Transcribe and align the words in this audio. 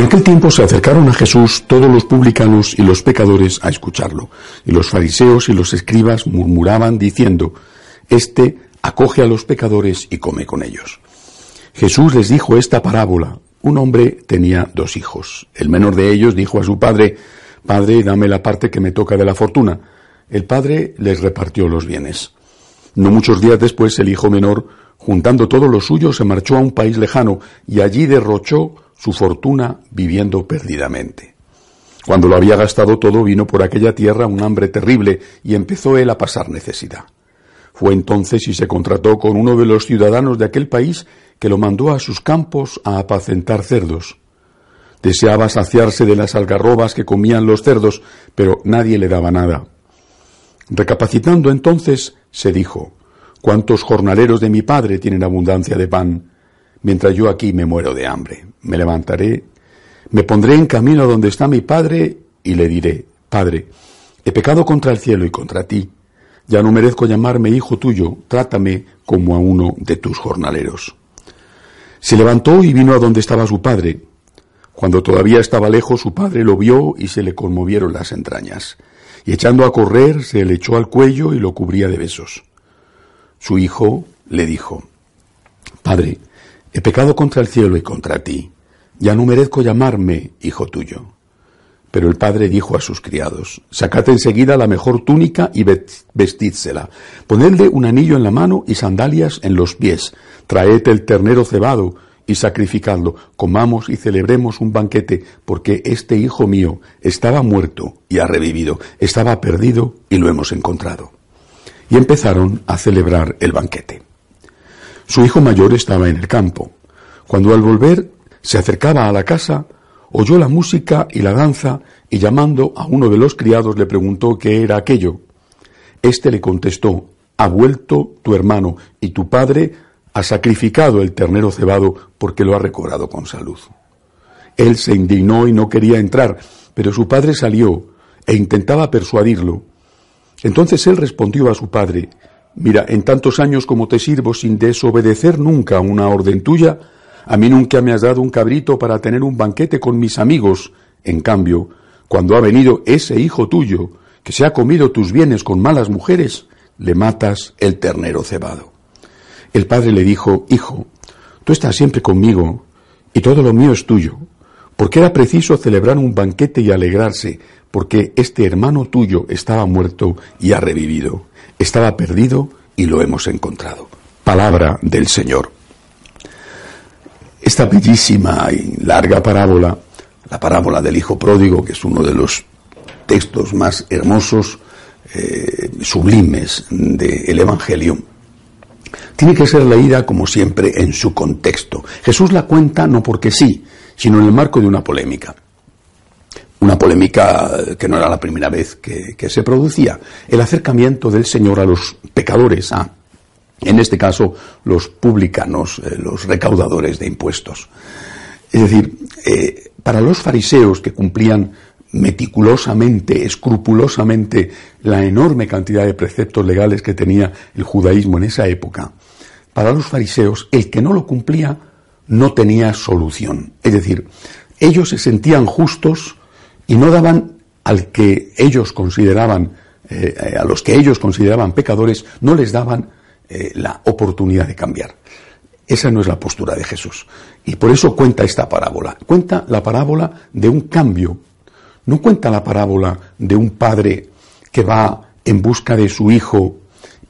En 0.00 0.06
aquel 0.06 0.22
tiempo 0.22 0.50
se 0.50 0.62
acercaron 0.62 1.06
a 1.10 1.12
Jesús 1.12 1.64
todos 1.66 1.92
los 1.92 2.06
publicanos 2.06 2.72
y 2.78 2.80
los 2.80 3.02
pecadores 3.02 3.60
a 3.62 3.68
escucharlo, 3.68 4.30
y 4.64 4.72
los 4.72 4.88
fariseos 4.88 5.50
y 5.50 5.52
los 5.52 5.74
escribas 5.74 6.26
murmuraban 6.26 6.96
diciendo, 6.96 7.52
Este 8.08 8.56
acoge 8.80 9.20
a 9.20 9.26
los 9.26 9.44
pecadores 9.44 10.06
y 10.08 10.16
come 10.16 10.46
con 10.46 10.62
ellos. 10.62 11.00
Jesús 11.74 12.14
les 12.14 12.30
dijo 12.30 12.56
esta 12.56 12.80
parábola. 12.80 13.40
Un 13.60 13.76
hombre 13.76 14.12
tenía 14.26 14.70
dos 14.74 14.96
hijos. 14.96 15.48
El 15.54 15.68
menor 15.68 15.94
de 15.94 16.10
ellos 16.10 16.34
dijo 16.34 16.58
a 16.58 16.64
su 16.64 16.78
padre, 16.78 17.18
Padre, 17.66 18.02
dame 18.02 18.26
la 18.26 18.42
parte 18.42 18.70
que 18.70 18.80
me 18.80 18.92
toca 18.92 19.18
de 19.18 19.26
la 19.26 19.34
fortuna. 19.34 19.80
El 20.30 20.46
padre 20.46 20.94
les 20.96 21.20
repartió 21.20 21.68
los 21.68 21.84
bienes. 21.84 22.32
No 22.94 23.10
muchos 23.10 23.38
días 23.38 23.58
después 23.58 23.98
el 23.98 24.08
hijo 24.08 24.30
menor, 24.30 24.66
juntando 24.96 25.46
todo 25.46 25.68
lo 25.68 25.78
suyo, 25.78 26.14
se 26.14 26.24
marchó 26.24 26.56
a 26.56 26.60
un 26.60 26.70
país 26.70 26.96
lejano 26.96 27.40
y 27.66 27.82
allí 27.82 28.06
derrochó 28.06 28.76
su 29.00 29.12
fortuna 29.12 29.80
viviendo 29.90 30.46
perdidamente. 30.46 31.34
Cuando 32.06 32.28
lo 32.28 32.36
había 32.36 32.56
gastado 32.56 32.98
todo, 32.98 33.24
vino 33.24 33.46
por 33.46 33.62
aquella 33.62 33.94
tierra 33.94 34.26
un 34.26 34.42
hambre 34.42 34.68
terrible 34.68 35.20
y 35.42 35.54
empezó 35.54 35.96
él 35.96 36.10
a 36.10 36.18
pasar 36.18 36.50
necesidad. 36.50 37.04
Fue 37.72 37.94
entonces 37.94 38.46
y 38.46 38.52
se 38.52 38.68
contrató 38.68 39.18
con 39.18 39.38
uno 39.38 39.56
de 39.56 39.64
los 39.64 39.86
ciudadanos 39.86 40.36
de 40.36 40.44
aquel 40.44 40.68
país 40.68 41.06
que 41.38 41.48
lo 41.48 41.56
mandó 41.56 41.92
a 41.92 41.98
sus 41.98 42.20
campos 42.20 42.78
a 42.84 42.98
apacentar 42.98 43.62
cerdos. 43.62 44.18
Deseaba 45.02 45.48
saciarse 45.48 46.04
de 46.04 46.16
las 46.16 46.34
algarrobas 46.34 46.92
que 46.92 47.06
comían 47.06 47.46
los 47.46 47.62
cerdos, 47.62 48.02
pero 48.34 48.60
nadie 48.64 48.98
le 48.98 49.08
daba 49.08 49.30
nada. 49.30 49.64
Recapacitando 50.68 51.50
entonces, 51.50 52.16
se 52.30 52.52
dijo, 52.52 52.92
¿Cuántos 53.40 53.82
jornaleros 53.82 54.40
de 54.40 54.50
mi 54.50 54.60
padre 54.60 54.98
tienen 54.98 55.24
abundancia 55.24 55.76
de 55.78 55.88
pan, 55.88 56.29
mientras 56.82 57.14
yo 57.14 57.28
aquí 57.28 57.52
me 57.52 57.66
muero 57.66 57.94
de 57.94 58.06
hambre? 58.06 58.44
Me 58.62 58.76
levantaré, 58.76 59.44
me 60.10 60.22
pondré 60.22 60.54
en 60.54 60.66
camino 60.66 61.06
donde 61.06 61.28
está 61.28 61.48
mi 61.48 61.60
padre 61.60 62.18
y 62.42 62.54
le 62.54 62.68
diré, 62.68 63.04
Padre, 63.28 63.66
he 64.24 64.32
pecado 64.32 64.64
contra 64.64 64.90
el 64.90 64.98
cielo 64.98 65.24
y 65.24 65.30
contra 65.30 65.64
ti 65.64 65.88
ya 66.50 66.64
no 66.64 66.72
merezco 66.72 67.06
llamarme 67.06 67.48
hijo 67.50 67.78
tuyo, 67.78 68.16
trátame 68.26 68.84
como 69.06 69.36
a 69.36 69.38
uno 69.38 69.72
de 69.76 69.94
tus 69.94 70.18
jornaleros. 70.18 70.96
Se 72.00 72.16
levantó 72.16 72.64
y 72.64 72.72
vino 72.72 72.92
a 72.92 72.98
donde 72.98 73.20
estaba 73.20 73.46
su 73.46 73.62
padre. 73.62 74.00
Cuando 74.72 75.00
todavía 75.00 75.38
estaba 75.38 75.68
lejos, 75.68 76.00
su 76.00 76.12
padre 76.12 76.42
lo 76.42 76.56
vio 76.56 76.96
y 76.98 77.06
se 77.06 77.22
le 77.22 77.36
conmovieron 77.36 77.92
las 77.92 78.10
entrañas. 78.10 78.78
Y 79.24 79.32
echando 79.32 79.64
a 79.64 79.72
correr, 79.72 80.24
se 80.24 80.44
le 80.44 80.54
echó 80.54 80.76
al 80.76 80.88
cuello 80.88 81.34
y 81.34 81.38
lo 81.38 81.52
cubría 81.54 81.86
de 81.86 81.98
besos. 81.98 82.42
Su 83.38 83.56
hijo 83.56 84.04
le 84.28 84.44
dijo, 84.44 84.82
Padre, 85.84 86.18
he 86.72 86.80
pecado 86.80 87.16
contra 87.16 87.42
el 87.42 87.48
cielo 87.48 87.76
y 87.76 87.82
contra 87.82 88.22
ti. 88.22 88.50
Ya 88.98 89.14
no 89.14 89.26
merezco 89.26 89.62
llamarme 89.62 90.32
hijo 90.40 90.66
tuyo. 90.66 91.14
Pero 91.90 92.08
el 92.08 92.16
padre 92.16 92.48
dijo 92.48 92.76
a 92.76 92.80
sus 92.80 93.00
criados, 93.00 93.62
sacad 93.70 94.08
enseguida 94.08 94.56
la 94.56 94.68
mejor 94.68 95.04
túnica 95.04 95.50
y 95.52 95.64
vestídsela, 96.14 96.88
ponedle 97.26 97.68
un 97.68 97.84
anillo 97.84 98.16
en 98.16 98.22
la 98.22 98.30
mano 98.30 98.64
y 98.68 98.76
sandalias 98.76 99.40
en 99.42 99.56
los 99.56 99.74
pies, 99.74 100.14
traed 100.46 100.86
el 100.86 101.04
ternero 101.04 101.44
cebado 101.44 101.96
y 102.28 102.36
sacrificadlo, 102.36 103.16
comamos 103.36 103.88
y 103.88 103.96
celebremos 103.96 104.60
un 104.60 104.72
banquete, 104.72 105.24
porque 105.44 105.82
este 105.84 106.16
hijo 106.16 106.46
mío 106.46 106.80
estaba 107.00 107.42
muerto 107.42 107.94
y 108.08 108.18
ha 108.18 108.26
revivido, 108.26 108.78
estaba 109.00 109.40
perdido 109.40 109.96
y 110.08 110.18
lo 110.18 110.28
hemos 110.28 110.52
encontrado. 110.52 111.10
Y 111.88 111.96
empezaron 111.96 112.62
a 112.68 112.78
celebrar 112.78 113.36
el 113.40 113.50
banquete. 113.50 114.09
Su 115.10 115.24
hijo 115.24 115.40
mayor 115.40 115.74
estaba 115.74 116.08
en 116.08 116.18
el 116.18 116.28
campo. 116.28 116.70
Cuando 117.26 117.52
al 117.52 117.60
volver 117.60 118.12
se 118.42 118.58
acercaba 118.58 119.08
a 119.08 119.12
la 119.12 119.24
casa, 119.24 119.66
oyó 120.12 120.38
la 120.38 120.46
música 120.46 121.08
y 121.10 121.18
la 121.18 121.32
danza 121.32 121.80
y 122.08 122.20
llamando 122.20 122.72
a 122.76 122.86
uno 122.86 123.08
de 123.08 123.16
los 123.16 123.34
criados 123.34 123.76
le 123.76 123.86
preguntó 123.86 124.38
qué 124.38 124.62
era 124.62 124.76
aquello. 124.76 125.22
Este 126.00 126.30
le 126.30 126.40
contestó, 126.40 127.06
ha 127.38 127.48
vuelto 127.48 128.12
tu 128.22 128.36
hermano 128.36 128.76
y 129.00 129.08
tu 129.08 129.28
padre 129.28 129.72
ha 130.12 130.22
sacrificado 130.22 131.02
el 131.02 131.10
ternero 131.10 131.50
cebado 131.50 131.92
porque 132.16 132.44
lo 132.44 132.54
ha 132.54 132.60
recobrado 132.60 133.08
con 133.08 133.26
salud. 133.26 133.58
Él 134.56 134.76
se 134.76 134.94
indignó 134.94 135.48
y 135.48 135.52
no 135.52 135.68
quería 135.68 135.98
entrar, 135.98 136.38
pero 136.72 136.92
su 136.92 137.08
padre 137.08 137.34
salió 137.34 137.82
e 138.28 138.36
intentaba 138.36 138.92
persuadirlo. 138.92 139.64
Entonces 140.44 140.86
él 140.86 140.96
respondió 140.96 141.50
a 141.50 141.54
su 141.56 141.68
padre, 141.68 142.10
Mira, 142.54 142.84
en 142.88 143.02
tantos 143.02 143.40
años 143.40 143.66
como 143.66 143.88
te 143.88 143.98
sirvo 143.98 144.34
sin 144.34 144.58
desobedecer 144.58 145.38
nunca 145.38 145.80
una 145.80 146.08
orden 146.08 146.42
tuya, 146.42 146.78
a 147.24 147.36
mí 147.36 147.48
nunca 147.48 147.80
me 147.80 147.92
has 147.92 148.02
dado 148.02 148.20
un 148.20 148.30
cabrito 148.30 148.78
para 148.78 148.98
tener 148.98 149.22
un 149.22 149.36
banquete 149.36 149.78
con 149.78 149.98
mis 149.98 150.18
amigos. 150.18 150.72
En 151.04 151.20
cambio, 151.20 151.68
cuando 152.08 152.36
ha 152.36 152.40
venido 152.40 152.82
ese 152.86 153.20
hijo 153.20 153.48
tuyo, 153.48 153.90
que 154.22 154.32
se 154.32 154.44
ha 154.44 154.52
comido 154.52 154.90
tus 154.90 155.12
bienes 155.12 155.44
con 155.44 155.60
malas 155.60 155.88
mujeres, 155.88 156.46
le 156.78 156.94
matas 156.94 157.54
el 157.58 157.78
ternero 157.78 158.22
cebado. 158.22 158.72
El 159.52 159.66
padre 159.66 159.92
le 159.92 160.04
dijo, 160.04 160.46
Hijo, 160.48 160.86
tú 161.44 161.52
estás 161.52 161.76
siempre 161.76 162.02
conmigo 162.02 162.64
y 163.12 163.20
todo 163.20 163.42
lo 163.42 163.52
mío 163.52 163.72
es 163.72 163.86
tuyo, 163.86 164.18
porque 164.76 164.98
era 164.98 165.12
preciso 165.12 165.56
celebrar 165.56 165.98
un 165.98 166.14
banquete 166.14 166.60
y 166.60 166.70
alegrarse, 166.70 167.38
porque 167.70 168.12
este 168.16 168.44
hermano 168.44 168.86
tuyo 168.86 169.26
estaba 169.28 169.66
muerto 169.66 170.16
y 170.38 170.52
ha 170.52 170.60
revivido, 170.60 171.26
estaba 171.58 171.96
perdido 171.96 172.48
y 172.76 172.86
lo 172.86 173.02
hemos 173.02 173.26
encontrado. 173.26 173.88
Palabra 174.24 174.78
del 174.82 175.06
Señor. 175.06 175.50
Esta 177.40 177.64
bellísima 177.66 178.48
y 178.52 178.84
larga 178.84 179.22
parábola, 179.22 179.76
la 180.30 180.40
parábola 180.40 180.80
del 180.82 180.96
Hijo 180.96 181.18
Pródigo, 181.18 181.64
que 181.64 181.72
es 181.72 181.84
uno 181.84 182.02
de 182.02 182.14
los 182.14 182.44
textos 183.06 183.54
más 183.54 183.86
hermosos, 183.88 184.58
eh, 185.14 185.70
sublimes 185.80 186.66
del 186.70 187.38
Evangelio, 187.38 187.98
tiene 189.16 189.34
que 189.34 189.46
ser 189.46 189.64
leída, 189.64 190.06
como 190.06 190.26
siempre, 190.26 190.72
en 190.76 190.92
su 190.92 191.12
contexto. 191.14 191.84
Jesús 192.02 192.32
la 192.32 192.44
cuenta 192.44 192.86
no 192.86 193.02
porque 193.02 193.30
sí, 193.30 193.64
sino 193.96 194.18
en 194.18 194.26
el 194.26 194.32
marco 194.32 194.60
de 194.60 194.66
una 194.66 194.82
polémica. 194.82 195.34
Una 196.60 196.78
polémica 196.78 197.50
que 197.78 197.88
no 197.88 197.96
era 197.96 198.08
la 198.08 198.20
primera 198.20 198.50
vez 198.50 198.76
que, 198.76 199.14
que 199.16 199.30
se 199.30 199.42
producía. 199.42 199.98
El 200.28 200.40
acercamiento 200.40 201.10
del 201.10 201.24
Señor 201.24 201.58
a 201.58 201.64
los 201.64 201.96
pecadores, 202.12 202.70
a 202.72 202.90
en 203.60 203.78
este 203.78 203.98
caso 203.98 204.34
los 204.64 204.88
publicanos, 204.88 205.80
eh, 205.84 205.96
los 205.98 206.24
recaudadores 206.24 206.98
de 206.98 207.06
impuestos. 207.06 207.68
Es 208.50 208.62
decir, 208.62 208.98
eh, 209.24 209.70
para 209.82 210.00
los 210.00 210.18
fariseos 210.18 210.80
que 210.80 210.92
cumplían 210.92 211.52
meticulosamente, 211.92 213.24
escrupulosamente 213.24 214.50
la 214.82 215.04
enorme 215.04 215.46
cantidad 215.46 215.84
de 215.84 215.94
preceptos 215.94 216.46
legales 216.46 216.82
que 216.82 216.94
tenía 216.94 217.32
el 217.54 217.64
judaísmo 217.64 218.18
en 218.18 218.24
esa 218.24 218.46
época, 218.46 218.92
para 219.52 219.72
los 219.72 219.86
fariseos 219.86 220.48
el 220.52 220.70
que 220.70 220.82
no 220.82 220.92
lo 220.92 221.06
cumplía 221.06 221.58
no 222.06 222.32
tenía 222.32 222.72
solución. 222.74 223.52
Es 223.62 223.72
decir, 223.72 224.06
ellos 224.58 224.88
se 224.88 224.98
sentían 224.98 225.46
justos 225.46 226.16
y 226.70 226.76
no 226.76 226.88
daban 226.92 227.32
al 227.64 227.86
que 227.86 228.32
ellos 228.36 228.72
consideraban, 228.72 229.50
eh, 229.88 230.36
a 230.38 230.44
los 230.44 230.62
que 230.62 230.76
ellos 230.76 231.00
consideraban 231.00 231.50
pecadores, 231.50 232.04
no 232.20 232.36
les 232.36 232.52
daban 232.52 232.90
eh, 233.28 233.50
la 233.56 233.80
oportunidad 233.86 234.46
de 234.46 234.54
cambiar. 234.54 234.94
Esa 235.66 235.90
no 235.90 236.00
es 236.00 236.06
la 236.06 236.20
postura 236.20 236.54
de 236.54 236.62
Jesús. 236.62 237.08
Y 237.44 237.56
por 237.56 237.72
eso 237.72 237.96
cuenta 237.96 238.22
esta 238.22 238.48
parábola. 238.48 238.96
Cuenta 239.04 239.44
la 239.48 239.64
parábola 239.64 240.12
de 240.32 240.48
un 240.48 240.60
cambio. 240.68 241.18
No 241.86 242.00
cuenta 242.00 242.30
la 242.30 242.44
parábola 242.44 242.96
de 243.18 243.34
un 243.34 243.50
padre 243.50 244.08
que 244.52 244.62
va 244.62 245.10
en 245.24 245.42
busca 245.42 245.74
de 245.74 245.88
su 245.88 246.12
hijo 246.12 246.58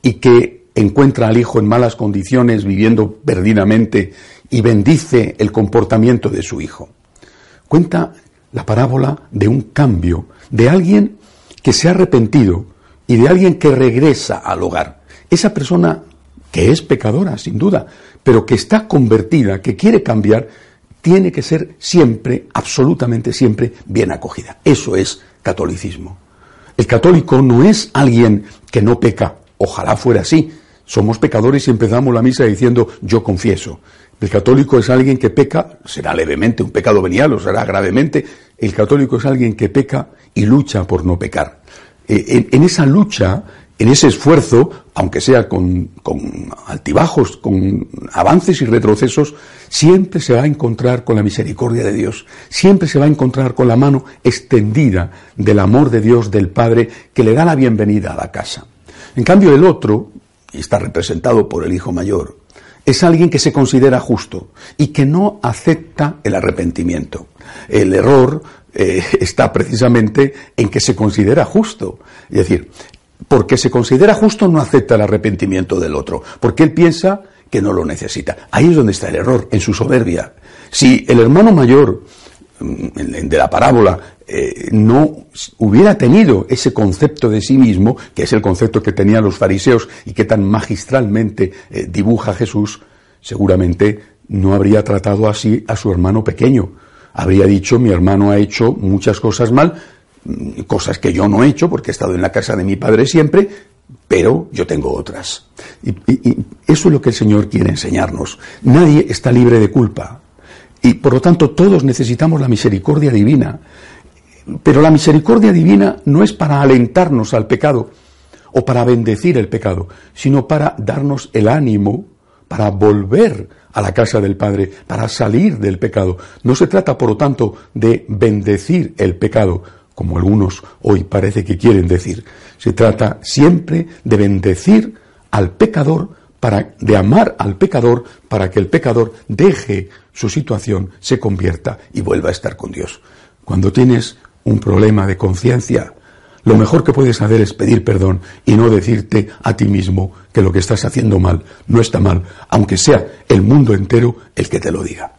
y 0.01 0.15
que 0.15 0.69
encuentra 0.75 1.29
al 1.29 1.37
hijo 1.37 1.59
en 1.59 1.69
malas 1.69 1.97
condiciones, 1.97 2.65
viviendo 2.65 3.13
perdidamente, 3.13 4.15
y 4.49 4.63
bendice 4.63 5.37
el 5.39 5.53
comportamiento 5.53 6.31
de 6.31 6.41
su 6.41 6.63
hijo. 6.63 6.89
Cuenta 7.69 8.15
la 8.53 8.67
parábola 8.67 9.23
de 9.31 9.49
un 9.49 9.63
cambio, 9.63 10.27
de 10.51 10.69
alguien 10.69 11.17
que 11.63 11.73
se 11.73 11.89
ha 11.89 11.93
arrepentido 11.93 12.67
y 13.07 13.17
de 13.17 13.29
alguien 13.29 13.59
que 13.59 13.71
regresa 13.71 14.39
al 14.39 14.63
hogar. 14.63 15.03
Esa 15.29 15.55
persona 15.55 16.03
que 16.51 16.71
es 16.71 16.83
pecadora, 16.83 17.39
sin 17.39 17.59
duda, 17.59 17.87
pero 18.23 18.45
que 18.45 18.55
está 18.55 18.89
convertida, 18.89 19.61
que 19.61 19.77
quiere 19.77 20.03
cambiar, 20.03 20.49
tiene 21.01 21.33
que 21.33 21.43
ser 21.43 21.77
siempre, 21.79 22.49
absolutamente 22.53 23.33
siempre, 23.33 23.73
bien 23.87 24.13
acogida. 24.13 24.59
Eso 24.65 24.97
es 24.97 25.23
catolicismo. 25.43 26.19
El 26.77 26.87
católico 26.87 27.41
no 27.43 27.63
es 27.65 27.91
alguien 27.93 28.45
que 28.71 28.83
no 28.83 28.99
peca, 28.99 29.37
ojalá 29.59 29.97
fuera 29.97 30.23
así. 30.23 30.53
Somos 30.85 31.19
pecadores 31.19 31.69
y 31.69 31.71
empezamos 31.71 32.13
la 32.13 32.23
misa 32.23 32.45
diciendo 32.45 32.89
yo 33.01 33.23
confieso. 33.23 33.81
El 34.21 34.29
católico 34.29 34.79
es 34.79 34.91
alguien 34.91 35.17
que 35.17 35.31
peca, 35.31 35.79
será 35.85 36.13
levemente 36.15 36.63
un 36.63 36.71
pecado 36.71 37.01
venial 37.01 37.33
o 37.33 37.41
será 37.41 37.65
gravemente. 37.65 38.25
El 38.59 38.75
católico 38.75 39.17
es 39.17 39.25
alguien 39.25 39.55
que 39.55 39.71
peca 39.71 40.11
y 40.35 40.45
lucha 40.45 40.87
por 40.87 41.07
no 41.07 41.19
pecar. 41.19 41.63
Eh, 42.07 42.49
en, 42.53 42.63
esa 42.63 42.85
lucha, 42.85 43.43
en 43.79 43.89
ese 43.89 44.09
esfuerzo, 44.09 44.85
aunque 44.95 45.23
sea 45.23 45.49
con, 45.49 45.87
con, 46.03 46.51
altibajos, 46.67 47.39
con 47.39 47.89
avances 48.13 48.61
y 48.61 48.67
retrocesos, 48.67 49.35
siempre 49.71 50.21
se 50.21 50.35
va 50.35 50.43
a 50.43 50.47
encontrar 50.47 51.03
con 51.05 51.17
la 51.17 51.23
misericordia 51.23 51.85
de 51.85 51.95
Dios, 51.95 52.27
siempre 52.51 52.89
se 52.89 52.99
va 52.99 53.07
a 53.07 53.09
encontrar 53.09 53.55
con 53.55 53.69
la 53.69 53.77
mano 53.77 54.05
extendida 54.23 55.13
del 55.37 55.61
amor 55.61 55.89
de 55.89 56.03
Dios, 56.03 56.31
del 56.31 56.51
Padre, 56.51 56.91
que 57.15 57.25
le 57.25 57.33
da 57.33 57.47
la 57.47 57.55
bienvenida 57.55 58.13
a 58.13 58.17
la 58.17 58.31
casa. 58.31 58.67
En 59.17 59.25
cambio, 59.25 59.55
el 59.55 59.65
otro, 59.65 60.11
y 60.53 60.59
está 60.59 60.79
representado 60.79 61.49
por 61.49 61.65
el 61.65 61.73
hijo 61.73 61.91
mayor, 61.91 62.40
es 62.85 63.03
alguien 63.05 63.31
que 63.31 63.39
se 63.39 63.53
considera 63.53 64.01
justo 64.01 64.49
y 64.77 64.89
que 64.89 65.07
no 65.07 65.41
acepta 65.43 66.17
el 66.25 66.35
arrepentimiento. 66.35 67.29
El 67.69 67.95
error 67.95 68.43
eh, 68.75 69.03
está 69.21 69.53
precisamente 69.53 70.33
en 70.57 70.69
que 70.69 70.81
se 70.81 70.95
considera 70.95 71.45
justo. 71.45 71.99
Es 72.31 72.39
decir, 72.39 72.71
porque 73.29 73.57
se 73.57 73.71
considera 73.71 74.15
justo 74.15 74.49
no 74.49 74.61
acepta 74.61 74.95
el 74.95 75.03
arrepentimiento 75.03 75.79
del 75.79 75.95
otro, 75.95 76.23
porque 76.41 76.63
él 76.63 76.73
piensa 76.73 77.23
que 77.51 77.61
no 77.61 77.73
lo 77.73 77.85
necesita. 77.85 78.49
Ahí 78.51 78.71
es 78.71 78.77
donde 78.77 78.93
está 78.93 79.09
el 79.09 79.17
error, 79.17 79.49
en 79.51 79.61
su 79.61 79.75
soberbia. 79.75 80.33
Si 80.71 81.05
el 81.09 81.21
hermano 81.21 81.53
mayor 81.53 82.05
mm, 82.61 83.29
de 83.29 83.39
la 83.39 83.51
parábola 83.51 83.99
eh, 84.33 84.69
no 84.71 85.27
hubiera 85.59 85.99
tenido 85.99 86.47
ese 86.49 86.73
concepto 86.73 87.29
de 87.29 87.41
sí 87.41 87.59
mismo, 87.59 87.97
que 88.15 88.23
es 88.23 88.33
el 88.33 88.41
concepto 88.41 88.81
que 88.81 88.93
tenían 88.93 89.25
los 89.25 89.37
fariseos 89.37 89.89
y 90.07 90.13
que 90.13 90.25
tan 90.25 90.45
magistralmente 90.45 91.51
eh, 91.69 91.89
dibuja 91.91 92.33
Jesús, 92.33 92.81
seguramente 93.21 93.99
no 94.29 94.55
habría 94.55 94.85
tratado 94.85 95.29
así 95.29 95.65
a 95.67 95.75
su 95.75 95.91
hermano 95.91 96.23
pequeño. 96.23 96.71
Habría 97.13 97.45
dicho, 97.47 97.81
mi 97.81 97.91
hermano 97.91 98.31
ha 98.31 98.39
hecho 98.39 98.71
muchas 98.71 99.19
cosas 99.19 99.51
mal, 99.51 99.83
mm, 100.25 100.61
cosas 100.61 101.01
que 101.01 101.13
yo 101.13 101.29
no 101.29 101.43
he 101.43 101.49
hecho 101.49 101.69
porque 101.69 101.91
he 101.91 101.93
estado 101.93 102.15
en 102.15 102.23
la 102.23 102.31
casa 102.31 102.55
de 102.55 102.63
mi 102.63 102.77
padre 102.77 103.07
siempre, 103.07 103.49
pero 104.07 104.49
yo 104.53 104.65
tengo 104.65 104.95
otras. 104.95 105.47
y 105.83 105.91
eso 106.69 106.89
es 106.89 106.93
lo 106.93 107.01
que 107.01 107.09
el 107.09 107.17
Señor 107.17 107.49
quiere 107.49 107.71
enseñarnos. 107.71 108.39
Nadie 108.63 109.07
está 109.09 109.33
libre 109.33 109.59
de 109.59 109.73
culpa. 109.73 110.21
Y 110.83 110.95
por 110.95 111.15
lo 111.15 111.21
tanto 111.21 111.51
todos 111.51 111.85
necesitamos 111.85 112.41
la 112.41 112.49
misericordia 112.49 113.11
divina. 113.11 113.61
Pero 114.63 114.83
la 114.83 114.91
misericordia 114.91 115.53
divina 115.53 115.97
no 116.05 116.23
es 116.23 116.33
para 116.33 116.61
alentarnos 116.61 117.35
al 117.35 117.47
pecado 117.47 117.91
o 118.53 118.65
para 118.65 118.85
bendecir 118.85 119.39
el 119.39 119.49
pecado, 119.49 119.89
sino 120.15 120.49
para 120.49 120.75
darnos 120.79 121.31
el 121.33 121.49
ánimo 121.49 122.07
para 122.51 122.69
volver 122.71 123.49
a 123.73 123.81
la 123.81 123.95
casa 123.95 124.21
del 124.21 124.37
Padre, 124.37 124.69
para 124.85 125.09
salir 125.09 125.59
del 125.59 125.79
pecado. 125.79 126.19
No 126.43 126.57
se 126.57 126.67
trata, 126.67 126.99
por 126.99 127.11
lo 127.11 127.17
tanto, 127.17 127.55
de 127.73 128.05
bendecir 128.09 128.93
el 128.99 129.15
pecado, 129.15 129.63
como 129.95 130.19
algunos 130.19 130.61
hoy 130.83 131.05
parece 131.05 131.45
que 131.45 131.57
quieren 131.57 131.87
decir. 131.87 132.25
Se 132.59 132.73
trata 132.73 133.21
siempre 133.23 133.87
de 134.03 134.17
bendecir 134.17 134.95
al 135.31 135.53
pecador, 135.53 136.11
para, 136.41 136.75
de 136.81 136.97
amar 136.97 137.37
al 137.39 137.55
pecador, 137.57 138.03
para 138.29 138.51
que 138.51 138.59
el 138.59 138.67
pecador 138.67 139.13
deje 139.29 139.89
su 140.13 140.29
situación, 140.29 140.91
se 140.99 141.21
convierta 141.21 141.79
y 141.93 142.01
vuelva 142.01 142.31
a 142.31 142.33
estar 142.33 142.57
con 142.57 142.73
Dios. 142.73 143.01
Cuando 143.45 143.73
tienes 143.73 144.19
un 144.45 144.59
problema 144.59 145.07
de 145.07 145.17
conciencia, 145.17 145.93
lo 146.45 146.57
mejor 146.57 146.85
que 146.85 146.93
puedes 146.93 147.21
hacer 147.21 147.41
es 147.41 147.53
pedir 147.53 147.85
perdón 147.85 148.21
y 148.45 148.55
no 148.55 148.71
decirte 148.71 149.29
a 149.43 149.57
ti 149.57 149.67
mismo 149.67 150.13
que 150.33 150.43
lo 150.43 150.53
que 150.53 150.61
estás 150.61 150.85
haciendo 150.85 151.19
mal 151.19 151.45
no 151.67 151.81
está 151.81 152.01
mal, 152.01 152.23
aunque 152.49 152.77
sea 152.77 153.07
el 153.29 153.43
mundo 153.43 153.75
entero 153.75 154.17
el 154.35 154.49
que 154.49 154.61
te 154.61 154.73
lo 154.73 154.83
diga. 154.83 155.13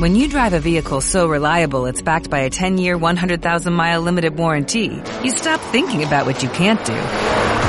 When 0.00 0.16
you 0.16 0.28
drive 0.28 0.54
a 0.54 0.60
vehicle 0.60 1.02
so 1.02 1.28
reliable 1.28 1.84
it's 1.84 2.00
backed 2.00 2.30
by 2.30 2.46
a 2.46 2.48
10-year, 2.48 2.96
100,000-mile 2.96 4.00
limited 4.00 4.34
warranty, 4.34 5.02
you 5.22 5.30
stop 5.30 5.60
thinking 5.72 6.02
about 6.02 6.24
what 6.24 6.42
you 6.42 6.48
can't 6.48 6.82
do 6.86 7.49